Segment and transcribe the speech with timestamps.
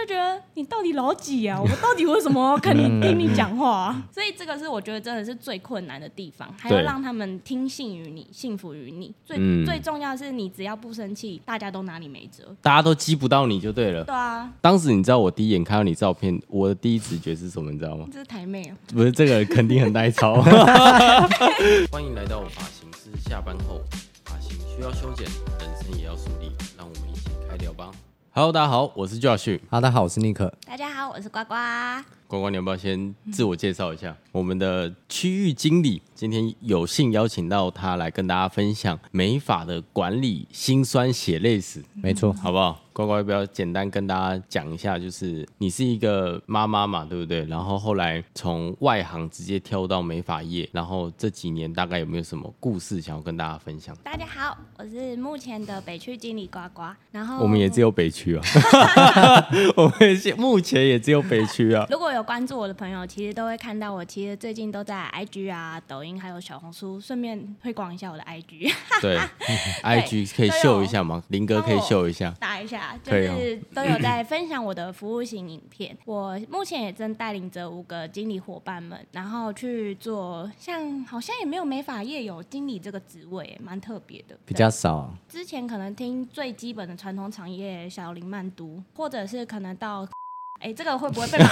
[0.00, 1.60] 就觉得你到底老几啊？
[1.60, 4.02] 我到底为什么 要跟你听你讲话啊？
[4.12, 9.12] 所以这个是我觉得真的是最困难的地方，还要让他们听信于你，信服于你。
[9.24, 14.04] 最、嗯、最重要的是，你只要不生气，大家都拿你没辙，大家都激不到你就对了。
[14.04, 17.70] 对啊，当时你知道我第一眼看到你照片，我的第一直觉是什么？
[17.70, 18.06] 你知道吗？
[18.10, 18.76] 这是台妹啊！
[18.92, 20.40] 不是，这个肯定很耐操。
[21.92, 23.80] 欢迎来到我发型师下班后，
[24.24, 25.26] 发型需要修剪，
[25.60, 27.90] 人生也要梳理，让我们一起开聊吧。
[28.32, 29.58] Hello，大家好，我是 Josh。
[29.68, 30.54] 大家好，我是尼克。
[30.64, 31.54] 大家好，我是呱呱。
[32.28, 34.10] 呱呱，你要不要先自我介绍一下？
[34.10, 41.84] 嗯、我们的区域经理今天有幸邀请到他来跟大家分享美发的管理辛酸血泪史。
[41.94, 42.80] 没错，好不好？
[43.06, 44.98] 呱呱，要不要简单跟大家讲一下？
[44.98, 47.44] 就是你是一个妈妈嘛，对不对？
[47.46, 53.96] 然后后来从外行直接跳到美发业，然后这几年大概有没有什么故事想要跟大家分享？
[54.02, 56.82] 大家好，我是目前的北区经理呱呱。
[57.10, 58.42] 然后我们也只有北区啊，
[59.76, 61.86] 我们目前也只有北区啊。
[61.90, 68.72] 如果有关注我的朋友，其实都会看到我，其实最近都在 IG 啊、抖音还有小红书，顺便推广一下我的 IG。
[69.00, 69.18] 对
[69.82, 71.22] ，IG 可以秀一下吗？
[71.28, 72.89] 林哥可以秀一下，打一下。
[73.02, 75.96] 就是 都有在分享我的服务型影片。
[76.04, 85.12] 我目前也正带领着五个经理伙伴们，然后去做，像好像也没有美发业有经理这个职位，蛮特别的，比较少。
[85.28, 90.06] 之前可能听最基本的传统产业小林曼都，或者是可能到，
[90.60, 91.46] 哎，这个会不会被骂？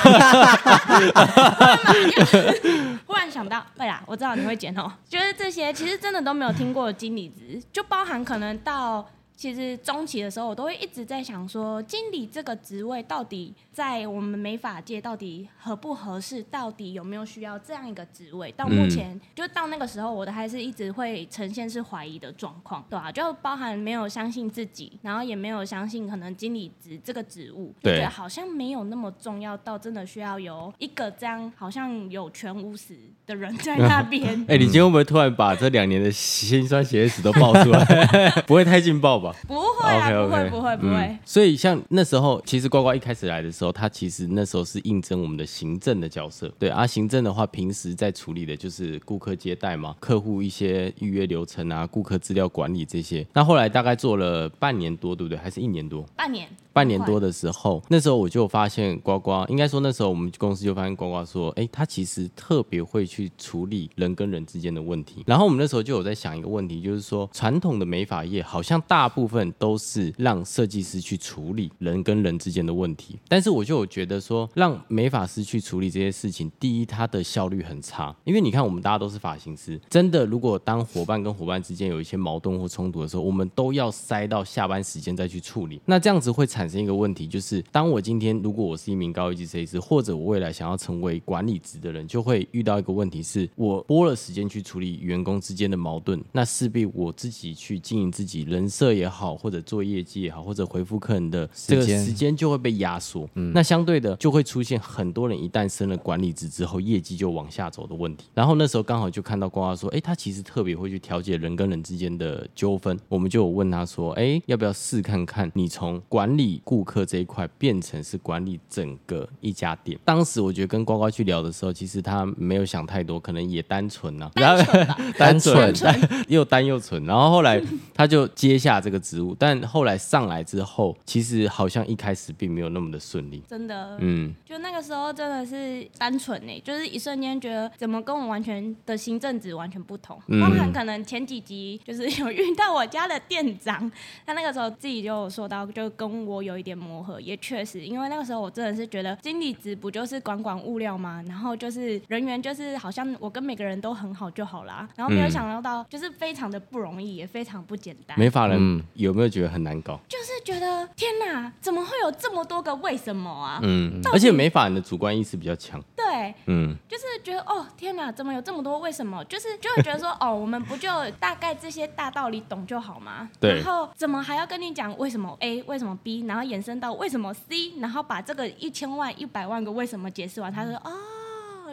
[3.07, 4.91] 忽然想不到，对啦，我知道你会剪哦。
[5.09, 9.09] 就是这些，其实真的都没有听过经理职，就包含可能到。
[9.39, 16.43] 其实中期的时候，我都会一直在想说，经理这个职位到底在我们美发界到底合不合适？
[16.51, 18.51] 到底有没有需要这样一个职位？
[18.57, 23.13] 到目前，嗯、就到那个时候，我都还是一直会呈现是怀疑的状况，对吧、啊？
[23.13, 34.25] 就包含没有相信自己，然后也没有相信可能经理职这个职务，对，好像没有那么重要到真的需要有一个这样好像有权无实的人 在那 边。
[34.49, 37.85] 哎、欸，你今天会不会突然把这两年的心酸血泪史都爆出来？
[38.45, 39.28] 不会太劲爆吧？
[39.47, 40.95] 不会啊，okay, okay, 不会，不会，不会。
[40.95, 46.49] 嗯，所以像那时候，其实呱呱一开始来的时候，他其实那时候是应征我们的行政的角色。
[46.59, 53.27] 对啊，行政的话，平时在处理的就是顾客接待嘛，客户一些预约流程啊，顾客资料管理这些。
[53.33, 55.39] 那后来大概做了半年多，对不对？
[55.39, 56.05] 还是一年多？
[56.17, 56.49] 半年。
[56.71, 65.25] 半年多的时候，那时候我就发现呱呱，应该说那时候我们公司就发现呱呱说，哎，他其实特别会去处理人跟人之间的问题。
[65.27, 103.29] 然后我们那时候就有在想一个问题，就是说传统的美发业好像大部分都是让设计师去处理人跟人之间的问题，但是我就有觉得说，让美发师去处理这些事情，第一，它的效率很差，因为你看我们大家都是发型师，真的如果当伙伴跟伙伴之间有一些矛盾或冲突的时候，我们都要塞到下班时间再去处理，那这样子会产生一个问题，就是当我今天如果我是一名高级设计师，或者我未来想要成为管理职的人，就会遇到一个问题，是我拨了时间去处理员工之间的矛盾，那势必我自己去经营自己人设也好，或者做业绩也好，或者回复客人的这个时间就会被压缩。
[103.35, 108.27] 嗯，那相对的就会出现很多人一旦升了管理职之后，业绩就往下走的问题。
[108.35, 112.99] 然后那时候刚好就看到瓜瓜说，哎，他其实特别会去调解人跟人之间的纠纷。
[113.09, 119.99] 我们就有问他说，哎，要不要试看看你从管理顾客这一块变成是管理整个一家店。
[120.05, 124.57] 当时我觉得跟瓜瓜去聊的时候，其实他没有想太多，可能也单纯呐、啊，
[125.19, 127.05] 单纯，单纯， 又单又纯。
[127.05, 127.63] 然后后来
[127.95, 133.43] 他就接下这个职务，但后来上来之后，其实好像一开始并没有那么的顺利。
[133.49, 140.19] 真的，嗯，就那个时候真的是单纯呢，就是一瞬间觉得怎么跟我完全的行政职完全不同。
[140.41, 143.91] 包含可能前几集就是有遇到我家的店长，
[144.27, 147.21] 他那个时候自己就有说到，就跟我有一点磨合。
[147.21, 151.23] 也确实，因为那个时候我真的是觉得经理职不就是管管物料吗？
[151.27, 154.89] 然后就是人员就是好像我跟每个人都很好就好啦。
[154.97, 158.19] 然后没有想到到就是非常的不容易，也非常不简单。
[158.19, 159.99] 没法人有没有觉得很难搞？
[160.09, 163.61] 就是觉得天哪，怎么会有这么多个为什么啊？
[163.63, 165.83] 嗯，而且美法人的主观意识比较强。
[165.97, 169.25] 对，嗯，就是觉得哦天哪，怎么有这么多为什么？
[169.25, 170.89] 就是就会觉得说哦，我们不就
[171.21, 173.29] 大概这些大道理懂就好吗？
[173.41, 173.57] 对。
[173.57, 180.93] 然后怎么还要跟你讲为什么 A 为什么 B，然后延伸到为什么 C，然后把这个一千万一百万个为什么解释完，他说哦。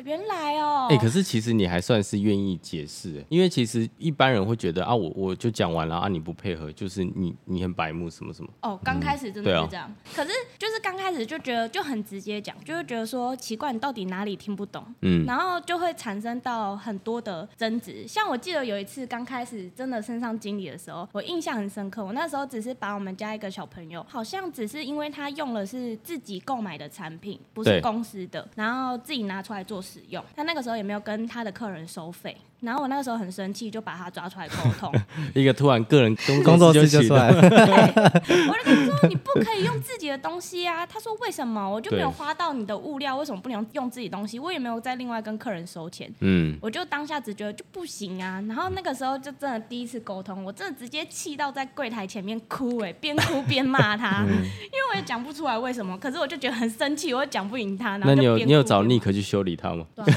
[0.01, 0.88] 原来哦。
[0.89, 8.50] 哎、欸，可是其实你还算是愿意解释，因为其实一般人会觉得啊，我我就讲完了啊，你不配合，就是你你很白目什么什么。
[8.62, 14.83] 哦，刚开始真的是这样，可是就是刚开始就觉得就很直接讲，就会觉得说奇怪，你到底哪里听不懂？
[15.01, 18.07] 嗯，然后就会产生到很多的争执。
[18.07, 22.03] 像我记得有一次刚开始真的升上经理的时候，我印象很深刻。
[22.03, 30.23] 我那时候只是把我们家一个小朋友，好像只是因为他用了是自己购买的产品，不是公司的，然后自己拿出来做使用。
[30.35, 32.35] 他那个时候也没有跟他的客人收费。
[32.62, 34.92] 然后我那个时候很生气，就把他抓出来沟通。
[35.36, 37.40] 一个突然个人 工作室就出来了。
[37.44, 41.69] 我就跟他说：“你不可以用自己的东西啊！”他说：“为什么？
[41.69, 44.40] 我就没有花到你的物料，为什么不能用自己东西？
[44.40, 48.44] 我也没有再另外跟客人收钱。”嗯，我就当下只觉得就不行啊。
[48.48, 55.98] 然后那个时候就真的第一次沟通，我真的直接气到在柜台前面哭，哎，边哭边骂他，嗯、因为我也讲不出来为什么。
[55.98, 57.98] 可是我就觉得很生气，我也讲不赢他。
[57.98, 59.86] 那你有你有找尼克去修理他吗？
[59.96, 60.13] 对，那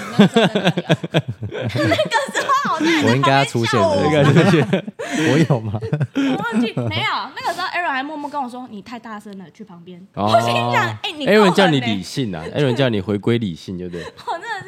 [1.96, 2.76] 个时候。
[2.78, 4.84] 我应该要出现，应该出现。
[5.32, 5.80] 我有吗？
[6.14, 7.10] 我忘记没有。
[7.34, 14.67] 那个时候，Aaron 还默默跟我说：“你太大声了，去旁边。”我心想：“哎，你 Aaron 叫你理性啊，Aaron 叫你回归理性，对不对？”我真的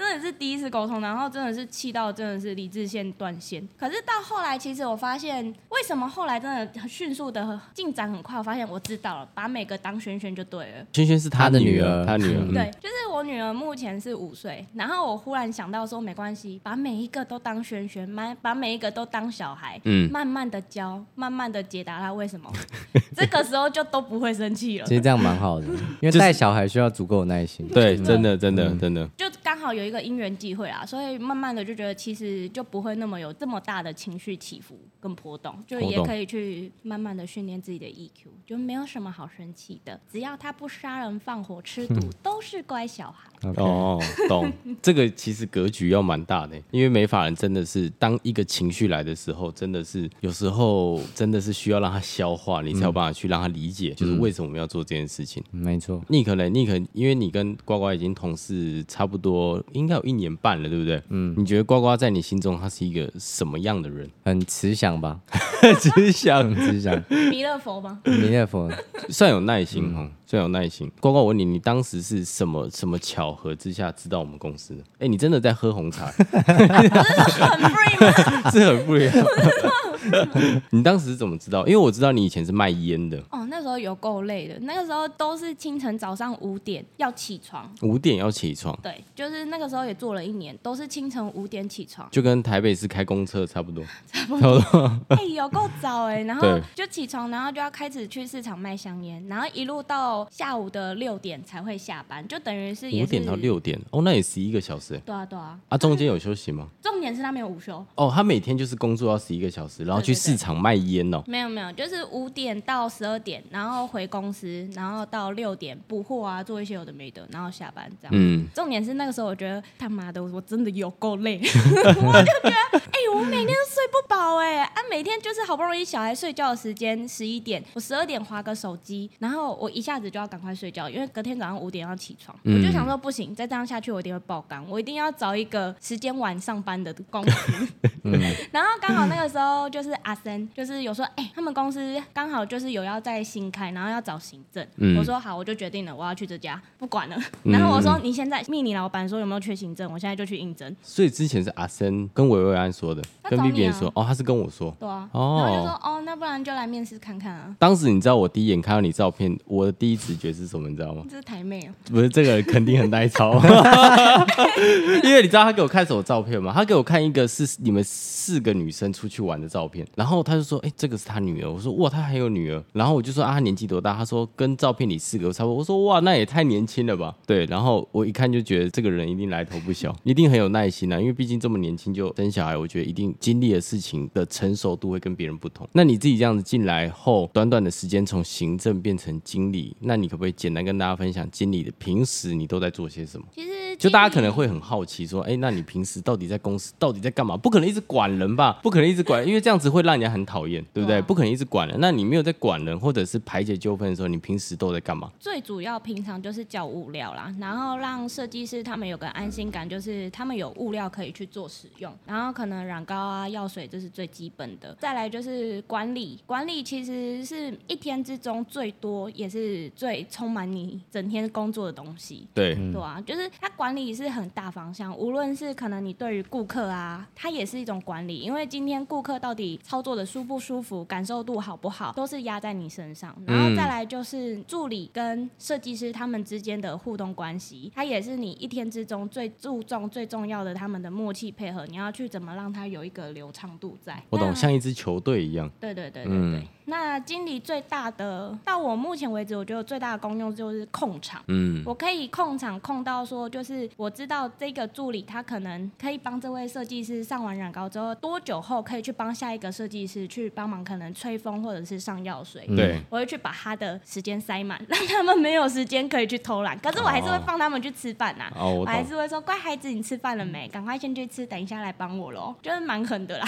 [0.00, 3.62] 真的是第一次沟通，然后真的是气到真的是理智线断线。
[3.78, 8.38] 可是到后来，其实我发现为什么后来真的迅速的进展很快。
[8.38, 10.86] 我发现我知道了，把每个当萱萱就对了。
[10.94, 12.40] 萱萱是他的女儿，他女儿。
[12.44, 14.64] 女儿对，就是我女儿目前是五岁。
[14.74, 22.50] 然后我忽然想到说，没关系，把每一个都当萱萱，慢把每一个都当小孩，嗯，慢慢的教，慢慢的解答他为什么。
[23.14, 24.86] 这个时候就都不会生气了。
[24.86, 25.66] 其实这样蛮好的，
[26.00, 27.68] 因为带小孩需要足够的耐心。
[27.68, 29.06] 对，真的，真的，真的。
[29.18, 43.28] 就刚好有一个因缘际会啊，所以慢慢的就觉得其实就不会那么有这么大的情绪起伏跟波动，就也可以去慢慢的训练自己的 EQ，就没有什么好生气的，只要他不杀人放火吃毒，都是乖小孩。
[43.56, 43.98] 哦，
[44.28, 44.52] 懂。
[44.82, 55.42] 这个其实格局要蛮大的，因为美法人真的是当一个情绪来的时候，真的是有时候真的是需要让他消化，你才有办法去让他理解，就是为什么我们要做这件事情。
[55.50, 56.02] 没错。
[56.08, 61.02] 你可能，你可能，因为你跟呱呱已经同事差不多，应该有一年半了，对不对？
[61.08, 61.34] 嗯。
[61.36, 64.08] 你觉得呱呱在你心中他是一个什么样的人？
[64.24, 65.18] 很慈祥吧？
[65.80, 67.02] 慈祥，慈祥。
[67.08, 67.98] 弥勒佛吗？
[68.06, 68.70] 弥勒佛，
[69.08, 70.08] 算有耐心哈。
[70.26, 74.82] 算有耐心，呱呱，我问你，你当时是什么什么巧合之下知道我们公司的？
[74.92, 76.08] 哎、欸，你真的在喝红茶？
[76.12, 78.50] 是很 free 吗？
[78.52, 79.89] 是很 free。
[80.70, 81.66] 你当时是怎么知道？
[81.66, 83.22] 因为我知道你以前是卖烟的。
[83.30, 87.70] 哦，那时候有够累的，那个时候都是清晨早上五点要起床。
[87.82, 88.78] 五点要起床？
[88.82, 93.84] 对，就是那个时候也做了一年，都是清晨五点起床，就跟台北市开公车差不多。
[94.06, 94.58] 差不多。
[95.08, 100.26] 哎、欸，有够早哎，然后就起床，然后就要开始去市场卖香烟，然后一路到。
[100.30, 104.98] 下午的六点才会下班，就等于是五点到六点哦，那也十一个小时。
[105.04, 105.58] 对啊，对啊。
[105.68, 106.68] 啊，中间有休息吗？
[106.82, 107.84] 重点是他没有午休。
[107.94, 111.20] 哦，他每天就是工作要十一个小时，然后去市场卖烟哦。
[111.26, 118.12] 没有没有，就是五点到十二点，然后回公司，然后到六点补货啊，做一些有的没的，然后下班这样。
[118.14, 118.46] 嗯。
[118.54, 130.20] 重点是那个时候，我觉得他妈的，我真的有够累， 我就觉得，哎、欸，我每天都睡不饱哎，啊，每天就是好不容易小孩睡觉的时间十一点，我十二点划个手机，然后我一下子就。
[130.20, 132.38] 要赶快睡觉，因为隔天早上五点要起床。
[132.42, 137.68] 嗯、我就想说不行，再这样下去我一定会爆肝，我一定要找一个时间晚上班的公司。
[138.04, 138.12] 嗯、
[138.52, 144.66] 然后刚好那个时候就是阿森，就是有说，哎、欸，他们公司刚好就是有要在新开，然后要找行政。
[144.76, 147.16] 嗯、我说好，我就决定了，我要去这家，不管了。
[147.44, 150.76] 然后我说你现在密你老板说有没有缺行政，我现在就去应征。
[150.82, 157.54] 所以之前是阿森跟维维安说的，啊、跟 B B 说，哦，他是跟我说，对啊，哦，然后就说哦，那不然就来面试看看啊。
[157.58, 160.70] 当时你知道我第一眼看到你照片，我的第一直觉是什么？
[160.70, 161.04] 你知道吗？
[161.10, 161.74] 这是台妹啊！
[161.90, 163.34] 不是这个肯定很耐操，
[165.04, 166.50] 因为你知道他给我看什么照片吗？
[166.54, 185.68] 他给我看一个是你们四个女生出去玩的照片，然后他就说：“哎、欸，这个是他女儿。”我说：“哇，他还有女儿。”然后我就说：“啊，他年纪多大？”他说：“跟照片里四个差不多。”我说：“哇，那也太年轻了吧？”对，然后我一看就觉得这个人一定来头不小，一定很有耐心啊，因为毕竟这么年轻就生小孩，我觉得一定经历的事情的成熟度会跟别人不同。
[185.72, 193.26] 那你自己这样子进来后，短短的时间从行政变成经理，那你可不可以简单跟大家分享经理的平时你都在做些什么？
[193.32, 197.36] 其实就大家可能会很好奇说，哎、欸，那你平时到底在公司到底在干嘛？
[197.36, 198.58] 不可能一直管人吧？
[198.62, 200.96] 不可能一直管，因为这样子会让人家很讨厌，对不对？
[200.96, 201.76] 哇不可能一直管人。
[201.80, 205.10] 那你没有在管人或者是排解纠纷的时候，你平时都在干嘛？
[205.20, 211.92] 最主要平常就是叫物料啦，然后让设计师他们有个安心感，就是他们有物料可以去做使用。
[212.04, 214.76] 然后可能染膏啊、药水这是最基本等的。
[214.78, 222.26] 再来就是管理，管理其实是一天之中最多也是最充满你整天工作的东西。
[222.34, 233.16] 对，对啊，就是它管理是很大方向，无论是可能你对于顾客啊，它也是一种管理，因为今天顾客到底操作的舒不舒服，感受度好不好，都是压在你身上。
[233.26, 244.02] 然后再来就是助理跟设计师他们之间的互动关系，它也是你一天之中最注重、最重要的他们的默契配合，你要去怎么让它有一个流畅度在。
[244.10, 245.50] 我懂，像一支球队一样。
[245.60, 246.12] 对对对对对。
[246.12, 251.20] 嗯那经理最大的，到我目前为止，我觉得最大的功用就是控场。
[251.26, 262.46] 嗯，我可以控场控到说，就是我知道这个助理他可能可以帮这位设计师上完染膏之后，多久后可以去帮下一个设计师去帮忙，可能吹风或者是上药水。
[262.54, 266.56] 对，我会去把他的时间塞满， 让他们没有时间可以去偷懒。
[266.60, 268.30] 可是我还是会放他们去吃饭呐。
[268.36, 270.46] 哦，我，我还是会说，乖孩子，你吃饭了没？
[270.46, 272.32] 赶快先去吃，等一下来帮我喽。
[272.40, 273.26] 就是蛮狠的啦。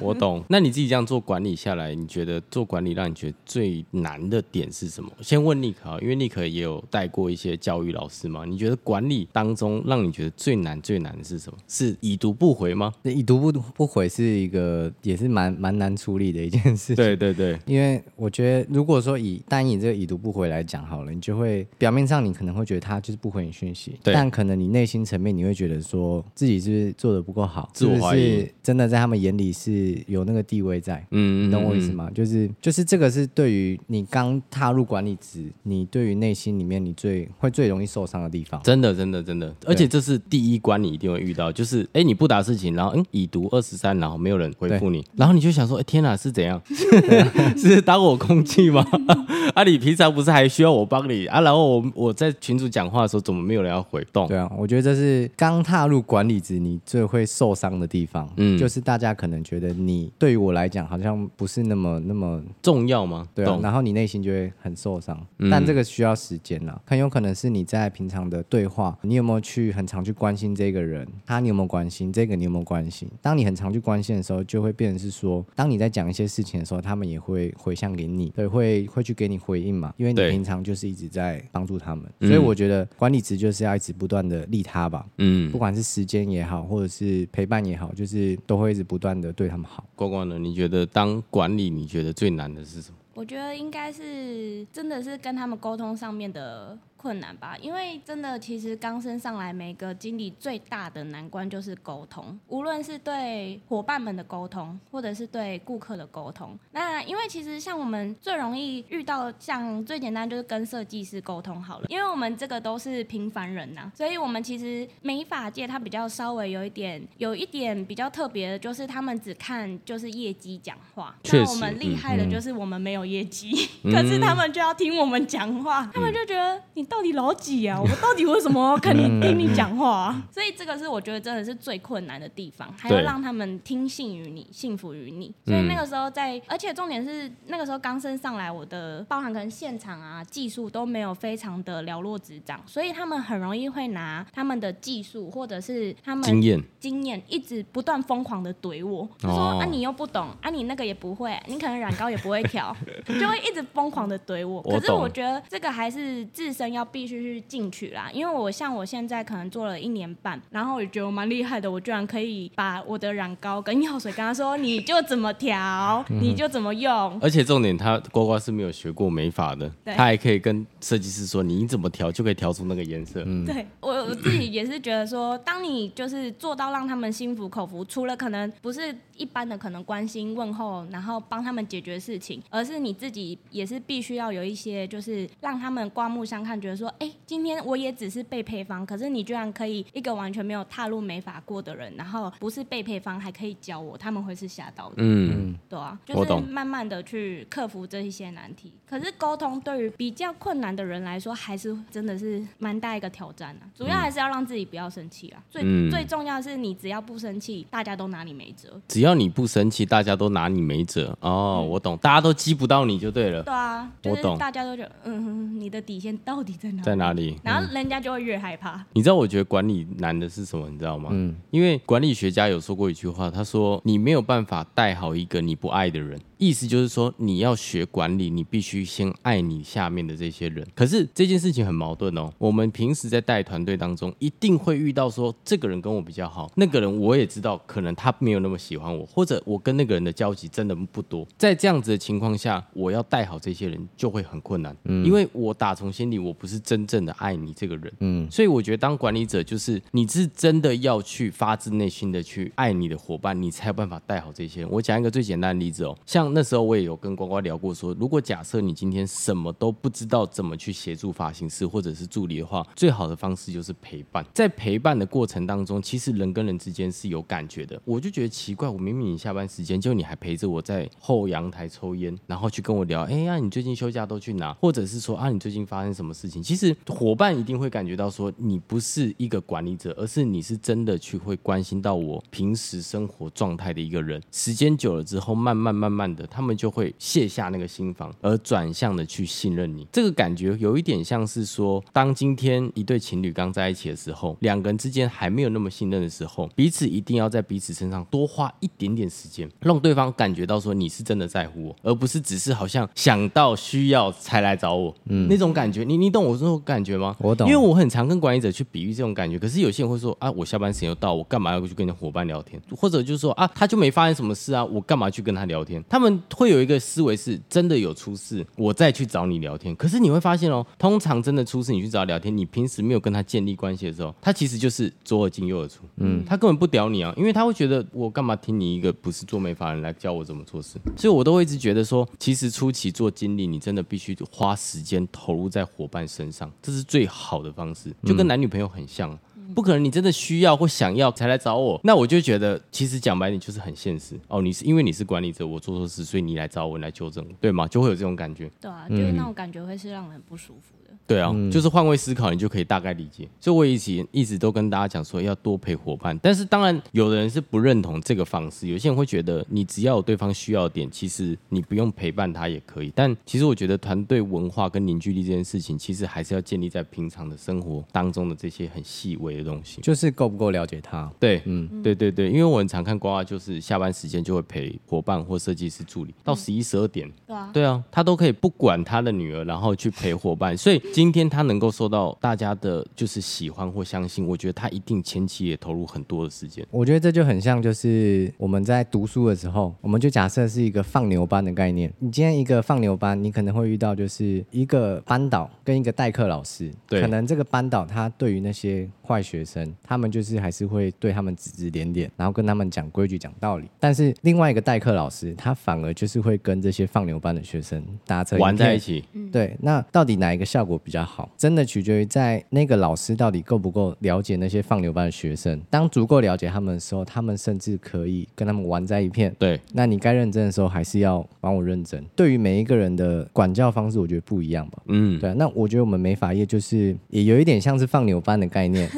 [0.00, 0.42] 我懂。
[0.52, 5.10] 那你自己这样做管理下来，你觉得做管理让你觉得最最难的点是什么？
[5.20, 8.42] 先问尼克啊，因为尼克也有带过一些教育老师嘛。
[8.46, 11.58] 你觉得管理当中让你觉得最难最难的是什么？
[11.68, 12.92] 是已读不回吗？
[13.02, 16.96] 那已读不不回是一个也是蛮蛮难处理的一件事情。
[16.96, 31.06] 对对对，因为我觉得如果说以单以这个已读不回来讲好了，你就会表面上你可能会觉得他就是不回你讯息，但可能你内心层面你会觉得说自己是不是做的不够好，自我怀疑，是真的在他们眼里是有那个地位在。
[31.10, 32.06] 嗯，你懂我意思吗？
[32.08, 33.50] 嗯、就是就是这个是对。
[33.50, 46.62] 于你刚踏入管理职，你对于内心里面你最会最容易受伤的地方，真的真的真的，而且这是第一关，你一定会遇到，就是哎你不打事情，然后嗯已读二十三，然后没有人回复你，然后你就想说哎天哪是怎样？
[47.58, 48.86] 是当我空气吗？
[49.54, 51.40] 啊你平常不是还需要我帮你啊？
[51.40, 54.28] 然后我我在群主讲话的时候，怎么没有人要回动？
[54.28, 63.28] 对啊，我觉得这是刚踏入管理职你最会受伤的地方，嗯，就是大家可能觉得你对于我来讲好像不是那么那么重要吗？
[63.34, 73.08] 对啊，然后你内心就会很受伤，但这个需要时间了，很有可能是你在平常的对话，你有没有去很常去关心这个人，他你有没有关心这个你有没有关心？
[73.20, 89.84] 当你很常去关心的时候，就会变成是说，当你在讲一些事情的时候，他们也会回向给你，对，会会去给你回应嘛，因为你平常就是一直在帮助他们，所以我觉得管理职就是要一直不断的利他吧，嗯，不管是时间也好，或者是陪伴也好，就是都会一直不断的对他们好。
[89.94, 92.96] 呱呱你觉得当管理，你觉得最难的是什么？
[93.14, 96.78] 我觉得应该是，真的是跟他们沟通上面的。
[97.00, 106.58] 困难吧，因为真的，其实刚升上来，每个经理最大的难关就是沟通，无论是对伙伴们的沟通，或者是对顾客的沟通。
[106.72, 121.16] 那因为其实像我们最容易遇到，像最简单就是跟设计师沟通好了，因为我们这个都是平凡人呐，所以我们其实美发界它比较稍微有一点，有一点比较特别的，就是他们只看就是业绩讲话。
[121.32, 126.89] 那我们厉害的就是我们没有业绩，嗯、 可是他们就要听我们讲话，嗯、他们就觉得你。
[126.90, 127.78] 到底老几啊？
[127.80, 130.22] 我到底为什么要 看你听你讲话啊？
[130.32, 135.32] 所以这个是我觉得真的是最困难的地方，还要让他们听信于你，信服于你。
[135.46, 154.60] 所以那个时候在，而且重点是那个时候刚升上来，我的包含可能现场啊技术都没有非常的了若指掌，所以他们很容易会拿他们的技术或者是他们经验经验一直不断疯狂的怼我，就说啊你又不懂啊你那个也不会，你可能染膏也不会调， 就会一直疯狂的怼我。
[154.62, 156.79] 可是我觉得这个还是自身要。
[156.80, 166.90] 要必须去进取啦，因为我像我现在可能做了一年半，然后我觉得我蛮厉害的，我居然可以把我的染膏跟药水跟他说，你就怎么调，你就怎么用。
[167.20, 173.22] 而且重点，他呱呱是没有学过美发的，他还可以跟设计师说，你怎么调就可以调出那个颜色。
[173.26, 186.69] 嗯，对我我自己也是觉得说，当你就是做到让他们心服口服，除了可能不是一般的可能关心问候，然后帮他们解决事情，而是你自己也是必须要有一些就是让他们刮目相看，觉得。
[186.76, 194.94] 说哎、欸，今天我也只是被配方，可是你居然可以一个完全没有踏入美法过的人，然后不是被配方还可以教我，他们会是吓到的。
[194.98, 198.72] 嗯，对啊，就是慢慢的去克服这一些难题。
[198.88, 203.62] 可是沟通对于比较困难的人来说，还是真的是蛮大一个挑战啊。
[203.74, 205.42] 主要还是要让自己不要生气啊。
[205.48, 208.80] 最、嗯、最重要的是，你只要不生气，大家都拿你没辙。
[208.88, 211.16] 只要你不生气，大家都拿你没辙。
[211.20, 213.42] 哦，我懂，大家都激不到你就对了。
[213.44, 214.36] 对啊，我懂。
[214.36, 216.82] 大家都觉得，嗯，你的底线到底在？
[216.82, 217.38] 在哪里？
[217.42, 218.76] 然后人家就会越害怕。
[218.76, 218.84] 嗯。
[218.92, 220.68] 你知道我觉得管理难的是什么？
[220.68, 221.08] 你知道吗？
[221.12, 230.66] 嗯，因为管理学家有说过一句话，他说：“你没有办法带好一个你不爱的人。”意思就是说，你要学管理，你必须先爱你下面的这些人。
[230.74, 232.32] 可是这件事情很矛盾哦。
[232.38, 241.28] 我们平时在带团队当中，一定会遇到说，这个人跟我比较好，那个人我也知道，可能他没有那么喜欢我，或者我跟那个人的交集真的不多。
[241.36, 254.70] 在这样子的情况下，我要带好这些人就会很困难，嗯，因为我打从心里我不是真正的爱你这个人，嗯，所以我觉得当管理者就是你是真的要去发自内心的去爱你的伙伴，你才有办法带好这些人。
[254.70, 264.24] 我讲一个最简单的例子哦，像那时候我也有跟呱呱聊过说，说如果假设你今天什么都不知道怎么去协助发型师或者是助理的话，最好的方式就是陪伴。
[264.32, 267.80] 在陪伴的过程当中，其实人跟人之间是有感觉的。
[267.84, 274.52] 我就觉得奇怪，我明明你下班时间，就你还陪着我在后阳台抽烟，然后去跟我聊，哎呀，你最近休假都去哪？
[274.54, 276.42] 或者是说啊，你最近发生什么事情？
[276.42, 284.22] 其实伙伴一定会感觉到说，你不是一个管理者，而是你是真的去会关心到我平时生活状态的一个人。
[284.30, 289.86] 时间久了之后，慢慢慢慢的，他们就会卸下那个心防，而转向的去信任你。
[289.92, 304.94] 这个感觉有一点像是说，当今天一对情侣刚在一起的时候，两个人之间还没有那么信任的时候，彼此一定要在彼此身上多花一点点时间，让对方感觉到说你是真的在乎我，而不是只是好像想到需要才来找我。
[305.06, 307.16] 嗯，那种感觉，你你懂我这种感觉吗？
[307.20, 309.38] 我懂，因为我很常跟管理者去比喻这种感觉。
[309.38, 312.60] 可是有些人会说啊，我下班时间又到，我干嘛要去跟你伙伴聊天？
[312.76, 315.82] 或者就是说啊，他就没发生什么事啊，我干嘛去跟他聊天？
[315.88, 319.74] 他们会有一个思维是，真的有出事，我再去找你聊天。
[319.76, 330.78] 可是你会发现哦，通常真的出事，你去找他聊天，你平时没有跟他建立关系的时候，他其实就是左耳进右耳出，嗯，他根本不屌你啊，因为他会觉得我干嘛听你一个不是做美发人来教我怎么做事？
[330.96, 339.18] 所以我都会一直觉得说，其实初期做经理，你真的必须花时间投入在伙伴身上，这是最好的方式，就跟男女朋友很像。
[339.54, 344.40] 不可能，你真的需要或想要才来找我，那我就觉得其实讲白点就是很现实哦。
[344.42, 347.66] 你是因为你是管理者，我做错事，所以你来找我，你来纠正我，对吗？
[347.68, 348.50] 就会有这种感觉。
[348.60, 350.74] 对啊，就是那种感觉会是让人不舒服。
[351.10, 353.28] 对啊，嗯、就是换位思考，你就可以大概理解。
[353.40, 356.16] 所以我以前一直都跟大家讲说，要多陪伙伴。
[356.22, 362.92] 但是当然，有的人是不认同这个方式，有些人会觉得，你只要有对方需要点，其实你不用陪伴他也可以。
[362.94, 369.80] 但其实我觉得，团队文化跟凝聚力这件事情，其实还是要建立在平常的生活当中的这些很细微的东西。
[369.80, 371.10] 就是够不够了解他？
[371.18, 377.10] 对，嗯，对对对，因为我很常看瓜瓜，就是下班时间就会陪伙伴或设计师助理到十一十二点。
[377.26, 380.56] 对啊，对啊，他都可以不管他的女儿，然后去陪伙伴。
[380.56, 381.70] 所以今天他能够。
[381.80, 386.66] 受到大家的就是喜欢或相信，我觉得他一定前期也投入很多的时间。
[386.70, 391.90] 我觉得这就很像，就是我们在读书的时候，我们就假设是一个放牛班的概念。
[392.00, 396.70] 你今天一个放牛班，你可能会遇到就是一个班导跟一个代课老师。
[396.86, 403.70] 对，可能这个班导他对于那些坏学生，他们就是还是会对他们指指点点，然后跟他们讲规矩、讲道理。
[403.78, 409.04] 但是另外一个代课老师，他反而就是会跟这些放牛班的学生打成玩在一起。
[409.30, 411.26] 对，那到底哪一个效果比较好？
[411.38, 411.60] 真的？
[411.70, 415.60] 取决于在那个老师到底够不够了解那些放牛班的学生。
[415.70, 419.32] 当足够了解他们的时候，他们甚至可以跟他们玩在一片。
[419.38, 422.04] 对，那你该认真的时候，还是要帮我认真。
[422.16, 424.82] 对于每一个人的管教方式，我觉得不一样吧。
[424.86, 425.32] 嗯，对。
[425.34, 428.90] 那我觉得我们美法业就是也有一点像是放牛班的概念。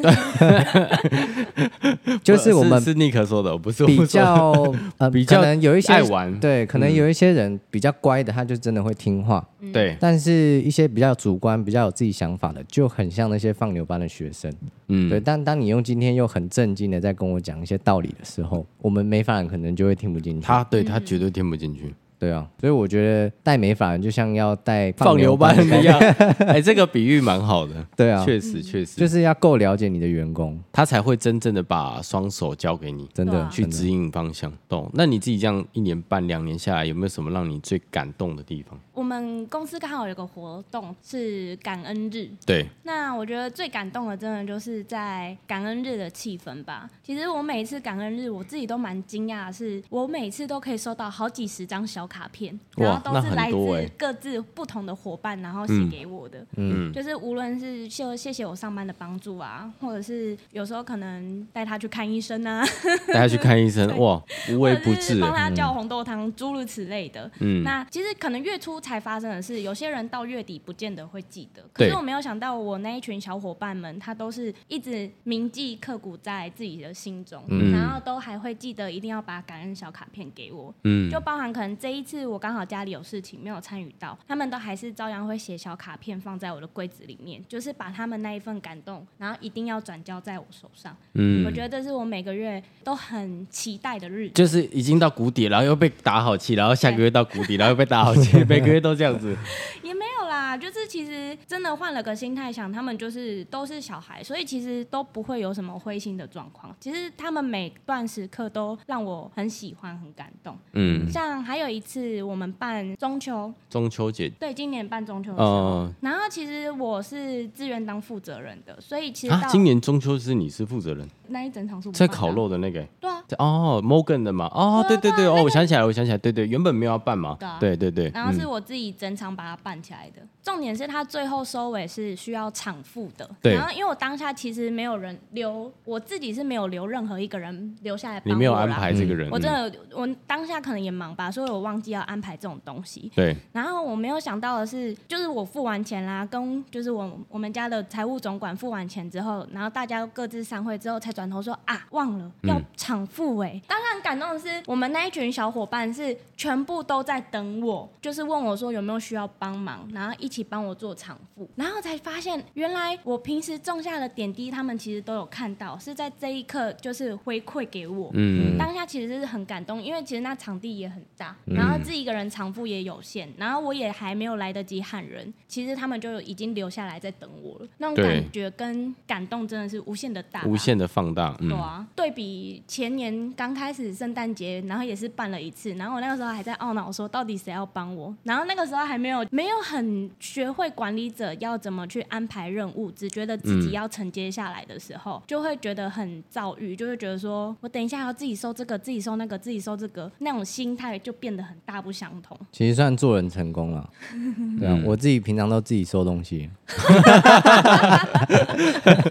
[1.99, 4.53] 对，就是我们是尼克说的，不是比较
[4.99, 6.39] 呃，比较可能有一些爱玩。
[6.39, 9.47] 对，可能有一些人比较乖的，他就真的会听话。
[9.73, 12.63] 对，但是一些比较主观、比较有自己想法的。
[12.65, 14.53] 就很像那些放牛班的学生，
[14.89, 15.19] 嗯，对。
[15.19, 20.47] 但当你用今天又很正经的在跟我讲一些道理的时候，我们没法人可能就会听不进去。
[20.47, 21.93] 他对他绝对听不进去。
[22.23, 25.99] 对啊，所以我觉得带美发人就像要带放牛班一样。
[26.47, 27.85] 哎，这个比喻蛮好的。
[27.97, 34.53] 对啊，确实确实，就是要够了解你的员工，他才会真正的把双手交给你，真的去指引方向。
[34.69, 34.89] 懂？
[34.95, 38.79] 那你自己这样一年半两年下来，有没有什么让你最感动的地方？
[38.95, 42.31] 我们公司刚好有个活动是感恩日。
[42.47, 42.69] 对。
[42.85, 46.89] 那我觉得最感动的，真的就是在感恩日的气氛吧。
[47.03, 52.59] 其实我每一次感恩日，我自己都蛮惊讶的是，我每次都可以收到好几十张小卡片。
[52.77, 62.65] 然后都是来自各自不同的伙伴，然后写给我的，嗯，就是无论是谢谢谢我上班的帮助啊，或者是有时候可能带他去看医生啊，
[63.09, 67.31] 带他去看医生， 哇，无微不至，帮他叫红豆汤，诸如此类的。
[67.41, 71.63] 嗯，那其实可能月初才发生的事，有些人到月底不见得会记得。
[71.73, 80.75] 可是我没有想到，我那一群小伙伴们，他都是一直铭记刻骨在自己的心中，然后都还会记得一定要把感恩小卡片给我。
[80.85, 90.97] 嗯，就包含可能这一一次我刚好家里有事情没有参与到，他们都还是照样会写小卡片放在我的柜子里面，就是把他们那一份感动，然后一定要转交在我手上。
[91.15, 94.35] 嗯，我觉得这是我每个月都很期待的日子。
[94.35, 99.37] 就是已经到谷底，然后又被打好气，然后下个月到谷底，然后又被打好气， 每个月都这样子。
[99.85, 106.75] 也没有啦，就是其实真的换了个心态想，他们就是都是小孩，所以其实都不会有什么灰心的状况。
[106.81, 110.57] 其实他们每段时刻都让我很喜欢、很感动。
[110.73, 202.37] 嗯，像还有一次我们办中秋，中秋节，对，今年办中秋的时候，哦、然后其实我是自愿当负责人的，所以其实、啊、今年中秋是你是负责人，那一整场是在烤肉的那个，对啊，哦，Morgan 的嘛，哦，对对对，哦，我想起来，我想起来，对对，原本没有要办嘛，对对对，然后是我自己整场把它办起来的，嗯、重点是他最后收尾是需要场付的，对，然后因为我当下其实没有人留，我自己是没有留任何一个人留下来你没有安排这个人，我真的我当下可能也忙吧，所以我忘记要安排这种东西，对，然后我没有想到的是，就是我付完钱啦，跟就是我我们家的财务总管付完钱之后，然后大家各自散会之后，才转头说啊，忘了要抢副哎，当时很感动的是，我们那一群小伙伴是全部都在等我，就是问我说有没有需要帮忙，然后一起帮我做场副，然后才发现原来我平时种下的点滴，他们其实都有看到，是在这一刻就是回馈给我，嗯，当下其实是很感动，因为其实那场地也很大，然后自己一个人场副也有限，然后我也还没有来得及喊人，其实他们就已经留下来在等我了，那种感觉跟感动真的是无限的大，无限的放大，嗯、对啊，对比前年刚开始圣诞节，然后也是办了一次，然后我那个时候还在懊恼说到底谁要帮我，然后那个时候还没有没有很学会管理者要怎么去安排任务，只觉得自己要承接下来的时候，嗯、就会觉得很躁郁，就会觉得说我等一下要自己收这个，自己收那个，自己收这个，那种心态就变得很大不相同。
[202.51, 203.89] 其实算做人成功了，
[204.59, 206.51] 对啊，我自己平常都自己收东西。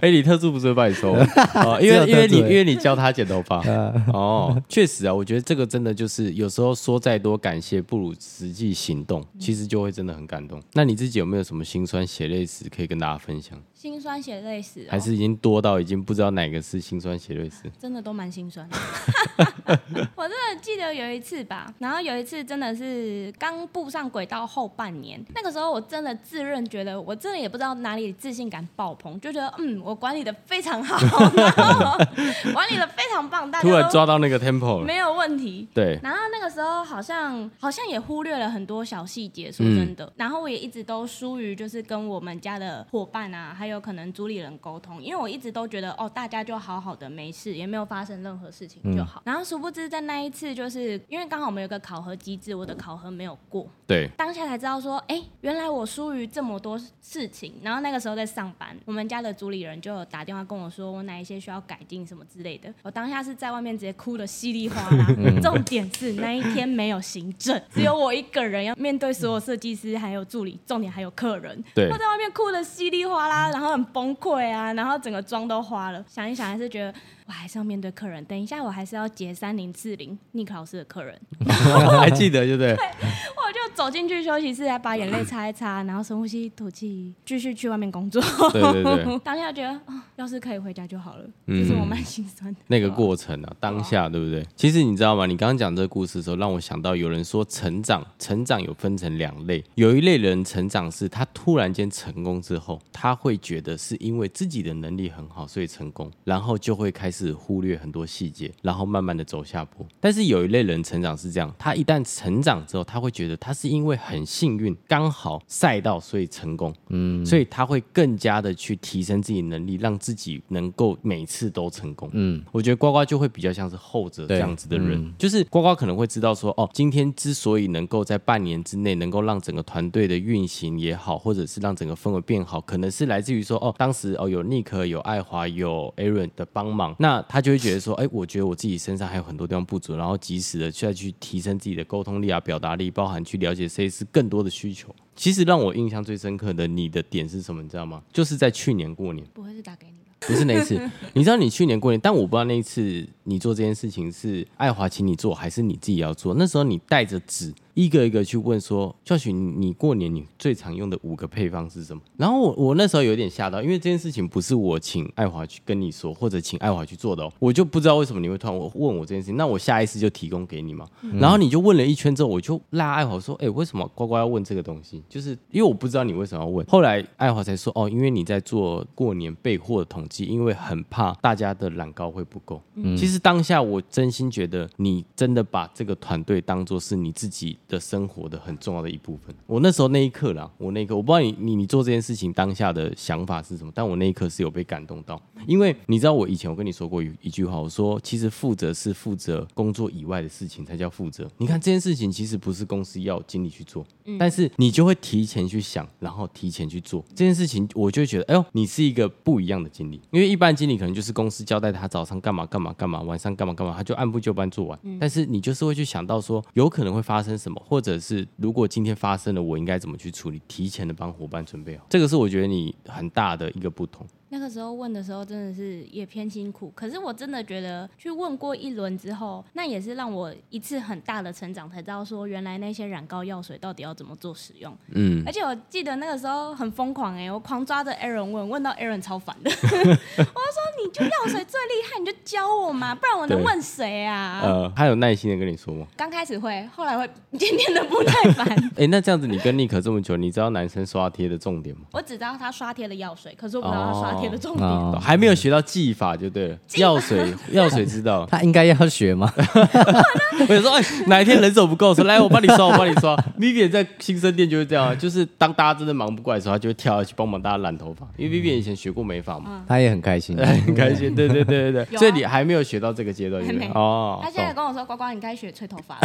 [0.01, 1.13] 哎，李特助不是会帮你收？
[1.55, 3.61] 哦，因为因为你因为你教他剪头发。
[4.13, 10.63] 哦，确实啊，我觉得这个真的就是有时候说再多感谢，不如实际行动，其实就会真的很感动。
[10.71, 13.61] 那你自己有没有什么心酸血泪史可以跟大家分享？
[13.81, 17.63] 辛酸血泪史，还是已经多到已经不知道哪个是心酸血泪史？
[17.79, 18.77] 真的都蛮心酸的。
[20.13, 30.99] 我真的记得有一次吧，然后有一次真的是刚步上轨道后半年，那个时候我真的自认觉得我真的也不知道哪里自信感爆棚，就觉得嗯，我管理的非常好，
[31.35, 31.97] 然后
[32.53, 35.67] 管理的非常棒，大家突然抓到那个 tempo 没有问题。
[35.73, 40.05] 对，然后那个时候好像好像也忽略了很多小细节，说真的。
[40.05, 49.21] 嗯、然后我也一直都疏于就是跟我们家的伙伴啊，还有可能主理人沟通，因为我一直都觉得哦，大家就好好的没事，也没有发生任何事情就好。
[49.21, 53.67] 嗯、然后殊不知在那一次，就是因为刚好我们有个考核机制，我的考核没有过。
[53.87, 57.53] 对，当下才知道说，哎，原来我疏于这么多事情。
[57.61, 62.73] 然后那个时候在上班，我们家的主理人就有打电话跟我说，我哪一些需要改进什么之类的。
[62.83, 65.05] 我当下是在外面直接哭的稀里哗啦。
[65.17, 71.61] 嗯、重点是那一天没有行政，只有我一个人要面对所有设计师还有助理，重点还有客人。
[71.75, 74.11] 对，我在外面哭的稀里哗啦，然后很崩。
[74.21, 76.03] 溃啊，然后整个妆都花了。
[76.07, 76.93] 想一想，还是觉得
[77.25, 78.23] 我还是要面对客人。
[78.25, 81.19] 等一下，我还是要接三零四零尼克老师的客人。
[81.99, 82.75] 还记得，对不对？
[83.73, 88.21] 走进去休息室，还把眼泪擦一擦，然后深呼吸吐气，继续去外面工作。
[88.51, 89.19] 对对对。
[89.23, 91.23] 当下觉得啊、哦，要是可以回家就好了。
[91.47, 92.59] 嗯，其实我蛮心酸的。
[92.67, 94.45] 那个过程啊，当下对不对？
[94.57, 95.25] 其实你知道吗？
[95.25, 103.97] 你刚刚讲这个故事的时候，让我想到有人说，成长，成长有分成两类，有一类人成长是他突然间成功之后，他会觉得是。
[104.01, 109.85] 因为自己的能力很好，所以成功，然后就会开始忽略很多细节，然后慢慢的走下坡。
[109.99, 116.73] 但是有一类人成长是这样，他一旦成长之后，他会觉得他是因为很幸运，刚好赛道，所以成功。
[116.89, 122.09] 嗯，所以他会更加的去提升自己能力，让自己能够每次都成功。
[122.13, 133.91] 嗯，我觉得呱呱就会比较像是后者这样子的人，嗯、就是呱呱可能会知道说，哦，今天之所以能够在半年之内能够让整个团队的运行也好，或者是让整个氛围变好，可能是来自于说，哦，当。
[133.91, 144.93] 时哦，有尼克、有爱华、有 Aaron 的帮忙， 那他就会觉得说，哎，我觉得我自己身上还有很多地方不足，然后及时的再去提升自己的沟通力啊、表达力，包含去了解设计师更多的需求。
[145.15, 147.61] 其实让我印象最深刻的你的点是什么？
[147.61, 148.01] 你知道吗？
[148.11, 150.15] 就是在去年过年，不会是打给你吧？
[150.21, 150.79] 不是那一次，
[151.13, 156.33] 你知道你去年过年，但我不知道那一次你做这件事情是爱华请你做，还是你自己要做？
[156.35, 157.53] 那时候你带着纸。
[157.73, 162.01] 一个一个去问说，教训你过年你最常用的五个配方是什么？
[162.17, 170.85] 然后我我那时候有点吓到，因为这件事情不是我请爱华去跟你说，或者请爱华去做的哦，我就不知道为什么你会突然我问我这件事情，那我下一次就提供给你嘛。
[170.99, 175.01] 嗯、然后你就问了一圈之后，我就拉爱华说，哎，为什么呱呱要问这个东西？
[175.07, 176.65] 就是因为我不知道你为什么要问。
[176.67, 182.61] 后来爱华才说，哦，因为你在做过年备货的统计，因为很怕大家的懒糕会不够。
[182.75, 189.33] 嗯、其实当下我真心觉得你真的把这个团队当做是你自己的生活的很重要的一部分。
[189.47, 201.27] 我那时候那一刻啦，我那一刻我不知道你你你做这件事情当下的想法是什么，但我那一刻是有被感动到，因为你知道我以前我跟你说过一一句话，我说其实负责是负责工作以外的事情才叫负责。
[201.37, 203.85] 你看这件事情其实不是公司要经理去做，
[204.17, 217.91] 但是你就会提前去想，然后提前去做这件事情，我就会觉得哎呦，你是一个不一样的经理，因为一般经理可能就是公司交代他早上干嘛干嘛干嘛，晚上干嘛干嘛，他就按部就班做完，但是你就是会去想到说有可能会发生什么，或者。
[218.01, 220.41] 是，如果今天发生了，我应该怎么去处理？
[220.47, 224.07] 提前的帮伙伴准备好，这个是我觉得你很大的一个不同。
[224.33, 234.73] 那个时候问的时候真的是也偏辛苦，可是我真的觉得去问过一轮之后，那也是让我一次很大的成长，才知道说原来那些染膏药水到底要怎么做使用。
[234.93, 244.39] 嗯，而且我记得那个时候很疯狂哎、欸，我狂抓着 Aaron 问，问到 Aaron 超烦的， 我就说你就药水最厉害，你就教我嘛，不然我能问谁啊？
[244.41, 245.85] 呃，他有耐心的跟你说吗？
[245.97, 247.05] 刚开始会，后来会
[247.37, 248.47] 渐渐的不耐烦。
[248.47, 251.81] 哎、欸，那这样子你跟尼克这么久，你知道男生刷贴的重点吗？
[251.91, 254.37] 我只知道他刷贴的药水，可是我不知道他刷贴。
[254.37, 259.31] 重点、哦、还没有学到技法就对了，药水 药水知道， 他应该要学吗？
[260.49, 263.15] 我有说，哎，哪一天人手不够，说来我帮你刷，我帮你刷。
[263.39, 268.07] Vivian 在新生店就是这样，就是当大家真的忙不过来的时候，他就会跳下去帮忙大家染头发。
[268.17, 271.13] 因为 Vivian 以前学过美发嘛，嗯、他也很开心，很开心。
[271.13, 273.43] 对对对对对，所以你还没有学到这个阶段，
[273.75, 274.19] 哦。
[274.23, 276.01] 他现在跟我说，呱呱，你该学吹头发了。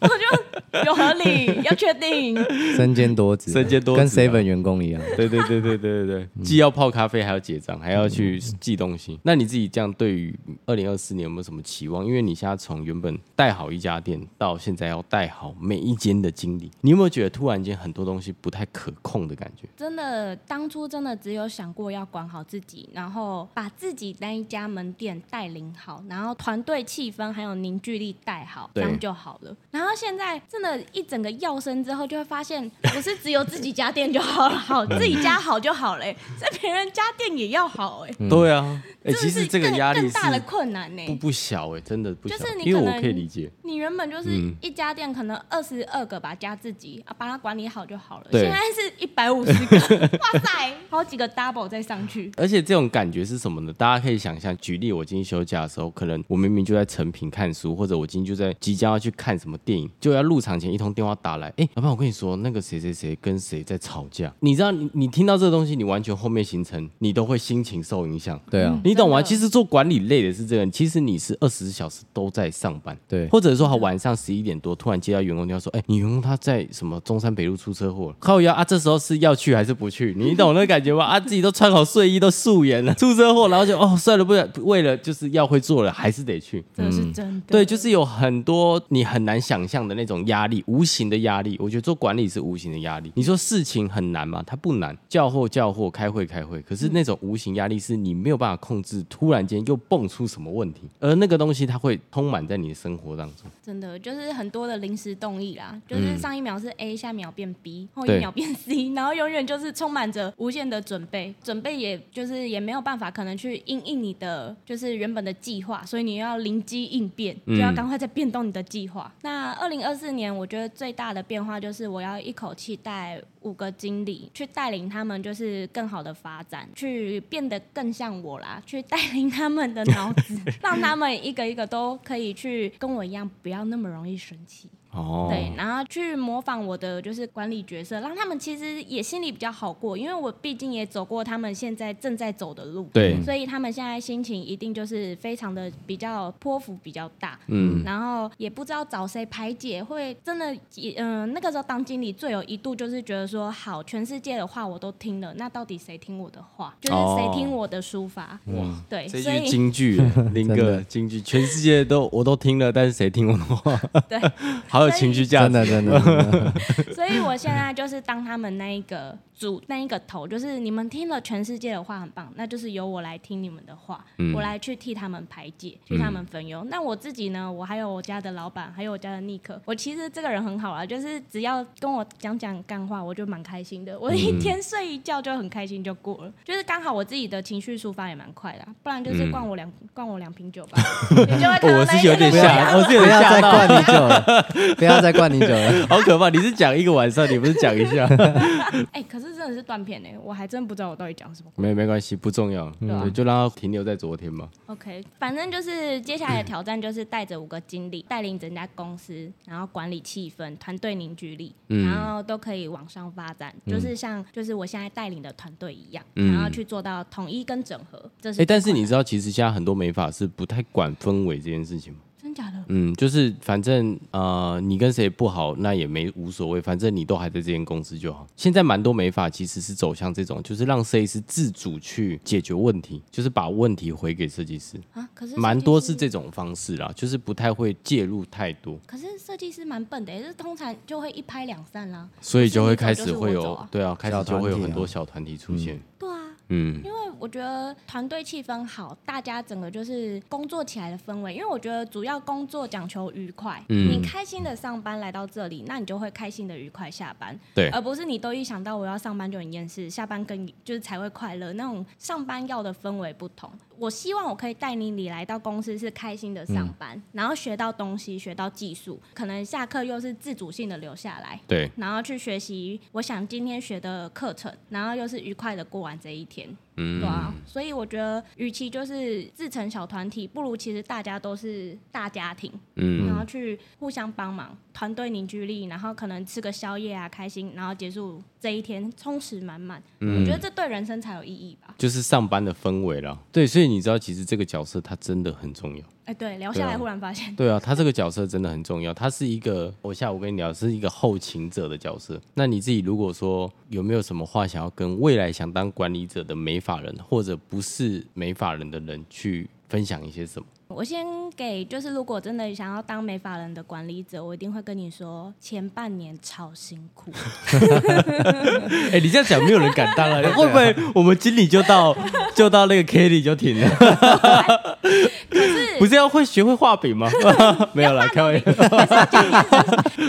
[0.00, 2.34] 我就有合理，要确定。
[2.76, 5.02] 身兼多职，身兼多职，跟 Seven 员工一样。
[5.16, 7.78] 对对对对对对对，既要泡咖啡，还要结账。
[7.78, 10.36] 还要去寄东西，那你自己这样对于
[10.66, 12.04] 二零二四年有没有什么期望？
[12.04, 19.68] 因为你现在从原本带好一家店，到现在要带好每一间的经理，你有没有觉得突然间很多东西不太可控的感觉？
[19.76, 29.56] 真的，当初真的只有想过要管好自己，然后把自己那一家门店带领好，然后团队气氛还有凝聚力带好，这样就好了。
[29.70, 36.04] 然后现在真的，一整个要生之后，就会发现不是只有自己家店就好了，好 自己家好就好了，
[36.38, 37.64] 在别人家店也要。
[37.74, 44.30] 好哎，对啊，哎，其实这个压力是更大的困难呢，不不小哎，真的不小，就是你因为我可以理解，你原本就是
[44.60, 48.26] 一家店，可能二十二个吧，加自己啊，把它管理好就好了。
[48.30, 52.30] 现在是一百五十个， 哇塞，好几个 double 再上去。
[52.36, 53.72] 而且这种感觉是什么呢？
[53.72, 68.40] 大家可以想象，举例，我今天休假的时候，可能我明明就在成品看书，或者我今天就在即将要去看什么电影，就要入场前一通电话打来，哎，老板，我跟你说，那个谁谁谁跟谁在吵架，你知道，你你听到这个东西，你完全后面行程你都会心情受影响。
[68.50, 69.22] 对啊，你懂吗？
[69.22, 80.14] 其实做管理累的是这个，其实你是二十四小时都在上班，对，或者说他晚上十一点多突然接到员工电话说，哎，你员工他在什么中山北路出车祸了，靠腰啊，这时候是要去还是不去？
[80.16, 81.04] 你懂那感觉吗？
[81.06, 84.32] 啊，自己都穿好睡衣都素颜了，出车祸，然后就哦，算了，不
[84.64, 87.46] 为了就是要会做了，还是得去，这是真的。
[87.48, 91.56] 对，就是有很多你很难想象的那种压力，无形的压力。
[91.60, 93.12] 我觉得做管理是无形的压力。
[93.14, 94.42] 你说事情很难吗？
[94.46, 96.60] 它不难，叫货叫货，开会开会。
[96.62, 98.14] 可是那种无形压力是你。
[98.24, 103.50] 没有办法控制，突然间又蹦出什么问题，而那个东西它会充满在你的生活当中。
[103.62, 119.12] 真的就是很多的临时动议啦，就是上一秒是 A，下一秒变 B，后一秒变 C，然后永远就是充满着无限的准备，准备也就是也没有办法可能去应应你的就是原本的计划，所以你要灵机应变，就要赶快再变动你的计划。
[119.16, 128.14] 嗯、那二零二四年我觉得最大的变化就是我要一口气带五个经理去带领他们，就是更好的发展，去变得更像。
[128.22, 134.68] 我啦， 去带领他们的脑子， 让他们一个一个都可以去跟我一样，不要那么容易生气。
[134.94, 150.54] 哦，对，然后去模仿我的就是管理角色，让他们其实也心里比较好过，因为我毕竟也走过他们现在正在走的路，对，所以他们现在心情一定就是非常的比较波幅比较大，嗯，然后也不知道找谁排解，会真的
[150.96, 156.72] 嗯、呃，那个时候当经理最有一度就是觉得说，好，全世界的话我都听了，那到底谁听我的话？
[156.80, 158.38] 就是谁听我的书法？
[158.46, 160.00] 哇、哦，对，这句京剧，
[160.32, 163.76] 林哥京剧，全世界都我都听了，但是谁听我的话？
[164.08, 164.20] 对，
[164.68, 164.83] 好。
[164.84, 166.00] 有情绪价值，真的真的。
[166.00, 166.52] 真的
[166.94, 176.60] 所以我现在就是当他们那一个主那一个头，就是你们听了全世界的话很棒，那就是由我来听你们的话，嗯、我来去替他们排解，替他们分忧。
[176.64, 177.52] 嗯、那我自己呢？
[177.52, 179.60] 我还有我家的老板，还有我家的尼克。
[179.66, 183.98] 我其实这个人很好啊，就是只要跟我讲讲干话，我就蛮开心的。
[184.00, 196.30] 我一天睡一觉就很开心就过了，嗯、就是刚好我自己的情绪抒发也蛮快的、啊，不然就是灌我两、嗯、灌我两瓶酒吧， 你就会看到我是有点吓，我是有点吓到，不要再灌你酒了，不要再灌你酒了， 好可怕！
[196.30, 198.06] 你是讲一个晚上，你不是讲一下？
[198.94, 201.50] 哎、欸，可是真的是断片呢，我还真不知道我到底讲什么。
[201.56, 204.48] 没没关系，不重要，对、啊，就让它停留在昨天嘛。
[204.66, 218.10] OK，反正就是接下来的挑战就是带着五个经理带领整家公司，然后管理气氛、团队凝聚力，嗯、然后都可以往上发展，嗯、就是像就是我现在带领的团队一样，嗯、然后去做到统一跟整合。
[218.20, 222.00] 这是哎、欸，但是你知道，其实现在很多美发是不太管氛围这件事情吗？
[222.34, 228.26] 假的，嗯，就是反正呃，你跟谁不好，那也没无所谓，反正你都还在这间公司就好。
[228.36, 235.08] 现在蛮多美发其实是走向这种，就是让设计师自主去解决问题，就是把问题回给设计师啊。
[235.14, 238.78] 可是蛮多是这种方式啦，就是不太会介入太多。
[238.86, 245.76] 可是设计师蛮笨的，也是通常就会一拍两散啦，所以就会开始会有，啊对啊，开始就会有很多小团体出现。
[245.76, 245.80] 嗯
[246.48, 251.34] 嗯，因为我觉得团队气氛好，大家整个就是工作起来的氛围。
[251.34, 261.52] 因为我觉得主要工作讲求愉快，嗯，你开心的上班来到这里，那你就会开心的愉快下班，对，而不是你都一想到我要上班就很厌世，下班更就是才会快乐。
[261.54, 263.50] 那种上班要的氛围不同。
[263.76, 276.56] 我希望我可以带你，你来到公司是开心的上班，嗯、然后学到东西，学到技术，可能下课又是自主性的留下来，对，然后去学习我想今天学的课程，然后又是愉快的过完这一天，天。
[276.76, 293.64] 嗯，对啊，所以我觉得，与其就是自成小团体，不如其实大家都是大家庭，嗯，然后去互相帮忙，团队凝聚力，然后可能吃个宵夜啊，开心，然后结束这一天，充实满满，嗯，我觉得这对人生才有意义吧，就是上班的氛围了，对，所以。
[293.64, 295.82] 你知道，其实这个角色他真的很重要。
[296.04, 298.92] 哎，对，聊下来忽然发现，对啊，他这个角色真的很重要。
[298.92, 302.20] 他是一个，我下午跟你聊，是一个后勤者的角色。
[302.34, 310.46] 那你自己如果说有没有什么话想要跟未来想当管理者的美发人，或者不是美法人的人去分享一些什么？
[310.68, 317.12] 我先给，就是如果真的想要当美法人的管理者，我一定会跟你说，前半年超辛苦。
[318.90, 320.22] 哎、欸，你这样讲，没有人敢当啊！
[320.34, 321.94] 会不会我们经理就到
[322.34, 324.78] 就到那个 Kitty 就停了？
[325.34, 327.10] 可是不是要会学会画饼吗？
[327.74, 328.52] 没有啦，开玩笑。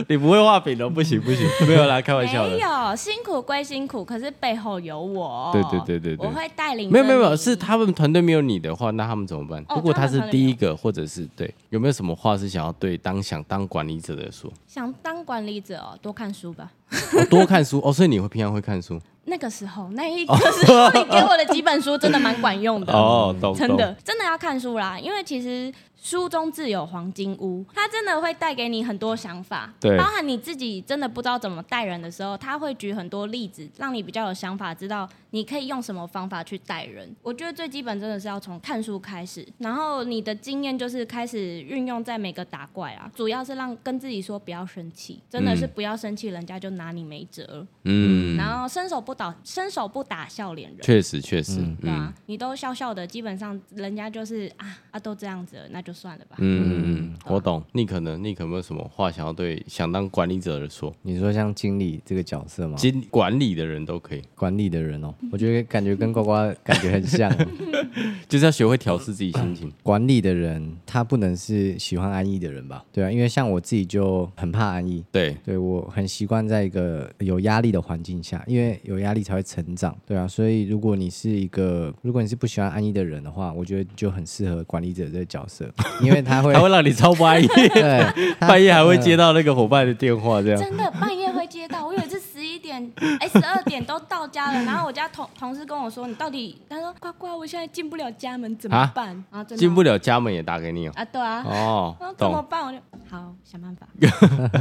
[0.08, 2.52] 你不会画饼的，不行不行，没有啦，开玩笑的。
[2.52, 5.50] 没有，辛苦归辛苦，可是背后有我。
[5.52, 6.92] 对对对对对，我会带领。
[6.92, 9.60] 没有没有没有，是他们团队没有你的话，那他们怎么办？
[9.70, 14.52] 哦、如果他是第一个，或者是对，有没有什么话是想要对当想当管理者的说？
[14.76, 16.70] 想当管理者哦，多看书吧。
[17.14, 19.00] 哦、多看书哦，所以你会平常会看书。
[19.24, 25.74] 那个时候，那一个时候，你给我的几本书真的蛮管用的哦，真的真的要看书啦，因为其实。
[25.96, 37.14] 书中自有黄金屋，它真的会带给你很多想法，对，包含你自己真的不知道怎么带人的时候，他会举很多例子，让你比较有想法，知道你可以用什么方法去带人。
[37.22, 47.66] 我觉得最基本真的是要从看书开始，然后你的经验就是开始运用在每个打怪啊，主要是让跟自己说不要生气，真的是不要生气，人家就拿你没辙。
[47.84, 55.96] 嗯，然后伸手不打伸手不打笑脸人，确实确实，对啊，你都笑笑的，基本上人家就是啊啊都这样子了，那就。
[55.96, 56.36] 算了吧。
[56.40, 57.64] 嗯嗯嗯，我懂。
[57.72, 60.94] 你可能，你可能有没有什么话想要对想当管理者的说？
[61.04, 62.76] 你说像经理这个角色吗？
[62.78, 64.22] 经管理的人都可以。
[64.36, 66.34] 管理的人哦，我觉得感觉跟呱呱
[66.66, 67.32] 感觉很像，
[68.28, 69.72] 就是要学会调试自己心情。
[69.82, 72.84] 管理的人，他不能是喜欢安逸的人吧？
[72.92, 75.02] 对啊，因为像我自己就很怕安逸。
[75.14, 79.98] 对，对我很习惯在一个有压力的环境下，因为有压力才会成长。
[80.06, 85.72] 对啊，所以如果你是一个，如果你是不喜欢安逸的人的话，我觉得就很适合管理者这个角色。
[86.02, 90.60] 因为他会，他会让你超不安逸， 对， 半夜还会接到那个伙伴的电话，这样。
[90.60, 94.64] 真的半夜会接到，我有一次十一点，哎，十二点都到家了。
[94.64, 100.92] 然后我家同同事跟我说：“你到底？”他说：“呱呱，我现在进不了家门，怎么办？”啊，进不了家门也打给你哦。
[100.96, 101.44] 啊，对啊。
[101.44, 102.66] 哦，那怎么办？
[102.66, 102.78] 我就
[103.10, 103.88] 好想办法。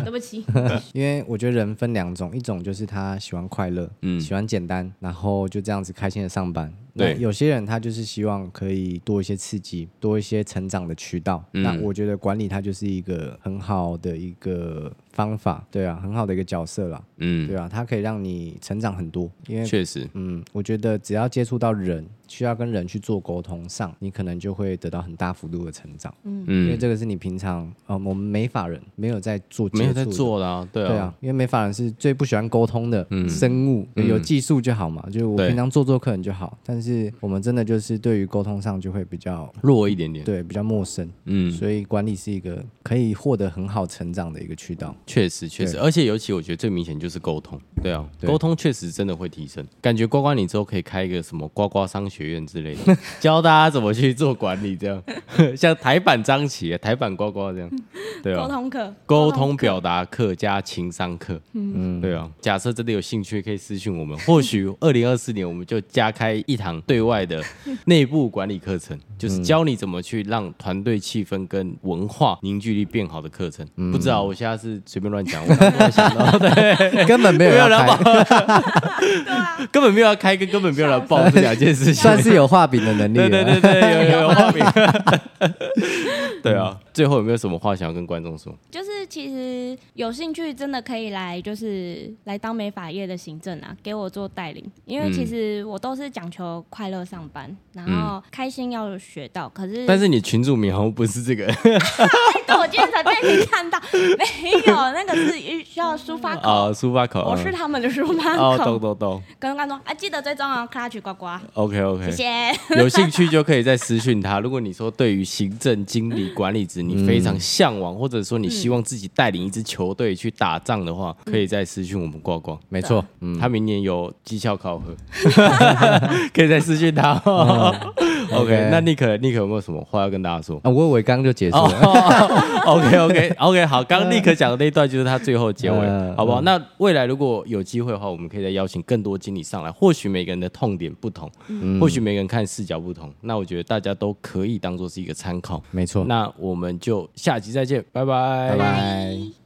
[0.03, 0.45] 对不起。
[0.93, 6.73] 因为我觉得人分两种，一种就是他喜欢快乐，嗯，喜欢简单，然后就这样子开心的上班。
[6.97, 11.45] 对，有些人他就是希望可以多一些刺激，多一些成长的渠道。
[11.53, 17.03] 嗯、那我觉得管理它就是一个很好的一个方法，对啊，很好的一个角色啦。
[17.17, 19.31] 嗯，对啊，它可以让你成长很多。
[19.49, 26.13] 因为确实，嗯，我觉得只要接触到人，需要跟人去做沟通上，你可能就会得到很大幅度的成长。
[26.25, 36.59] 嗯，因为这个是你平常呃，我们美法人没有在做，没有在做的啊，对啊，对啊，因为美法人是最不喜欢沟通的生物，嗯、有技术就好嘛，就是我平常做做客人就好。
[36.65, 41.09] 但是我们真的就是对于沟通上就会比较弱一点点，对，比较陌生。
[41.25, 44.95] 嗯，所以管理是一个可以获得很好成长的一个渠道。
[45.07, 47.61] 确实，确实，而且尤其我觉得最明显就是沟通。
[47.83, 49.67] 对啊，沟通确实真的会提升。
[49.81, 55.03] 感觉呱呱你之后可以开一个什么呱呱商学院之类的， 教大家怎么去做管理，这样
[55.57, 57.71] 像台版张琪、台版呱呱这样。
[58.23, 61.41] 对啊，沟通课、沟通表达课加情商课。
[61.55, 62.31] 嗯，对啊。
[62.41, 64.17] 假设真的有兴趣，可以私信我们。
[64.21, 67.43] 或许 二零二四年我们就加开一堂对外的
[67.87, 73.67] 内部管理课程，就是教你怎么去让团队气氛跟文化凝聚力变好的课程。
[73.93, 77.87] 不知道，我现在是随便乱讲，我想到，对，根本没有要开，
[79.73, 83.17] 根本没有要开，跟根本没有来报这两件事情，算是有画饼的能力。
[83.17, 84.65] 对对对对，有有有 画饼。
[86.43, 88.55] 对啊，最后有没有什么话想要跟观众说？
[88.71, 94.63] 就是其实有兴趣，真的可以来，就是来当美发业的行政啊，给我做带领。
[94.85, 99.49] 因为其实我都是讲求快乐上班，然后开心要学到。
[99.49, 101.51] 可是，但是你群主名好像不是这个。
[102.47, 106.49] 对， 我今天才被你看到，没有，那个是需要抒发口。
[106.49, 107.23] 啊，抒发口。
[107.31, 108.43] 我是他们的抒发口。
[108.43, 109.23] 哦，懂懂懂。
[109.39, 111.27] 跟观众啊，记得追踪哦，Clutch 呱呱。
[111.55, 112.25] OK OK，谢谢。
[112.81, 114.41] 有兴趣就可以再私讯他。
[114.41, 122.59] 如果你说对于行政经理管理职你非常向往，或者说你希望自己带领一支球队去打仗的话，可以再私讯我们呱呱。
[122.69, 124.95] 没错，嗯他明年有绩效考核，
[126.33, 127.15] 可以再私讯他。
[128.35, 130.61] OK，那尼克，尼克有没有什么话要跟大家说？
[130.63, 132.63] 啊，我以为刚就结束了。
[132.67, 136.41] OK OK OK，好，刚尼克讲的那一段就是他最后结尾，好不好？
[136.43, 139.71] 那未来如果有机会的话，我们可以再邀请更多经理上来。
[139.71, 141.31] 或许每个人的痛点不同，
[141.81, 145.63] 或许每个人看视角不同，那我觉得大家都可以当做是一个参考。
[145.71, 149.44] 没错，那我们就下集再见，拜拜，拜拜。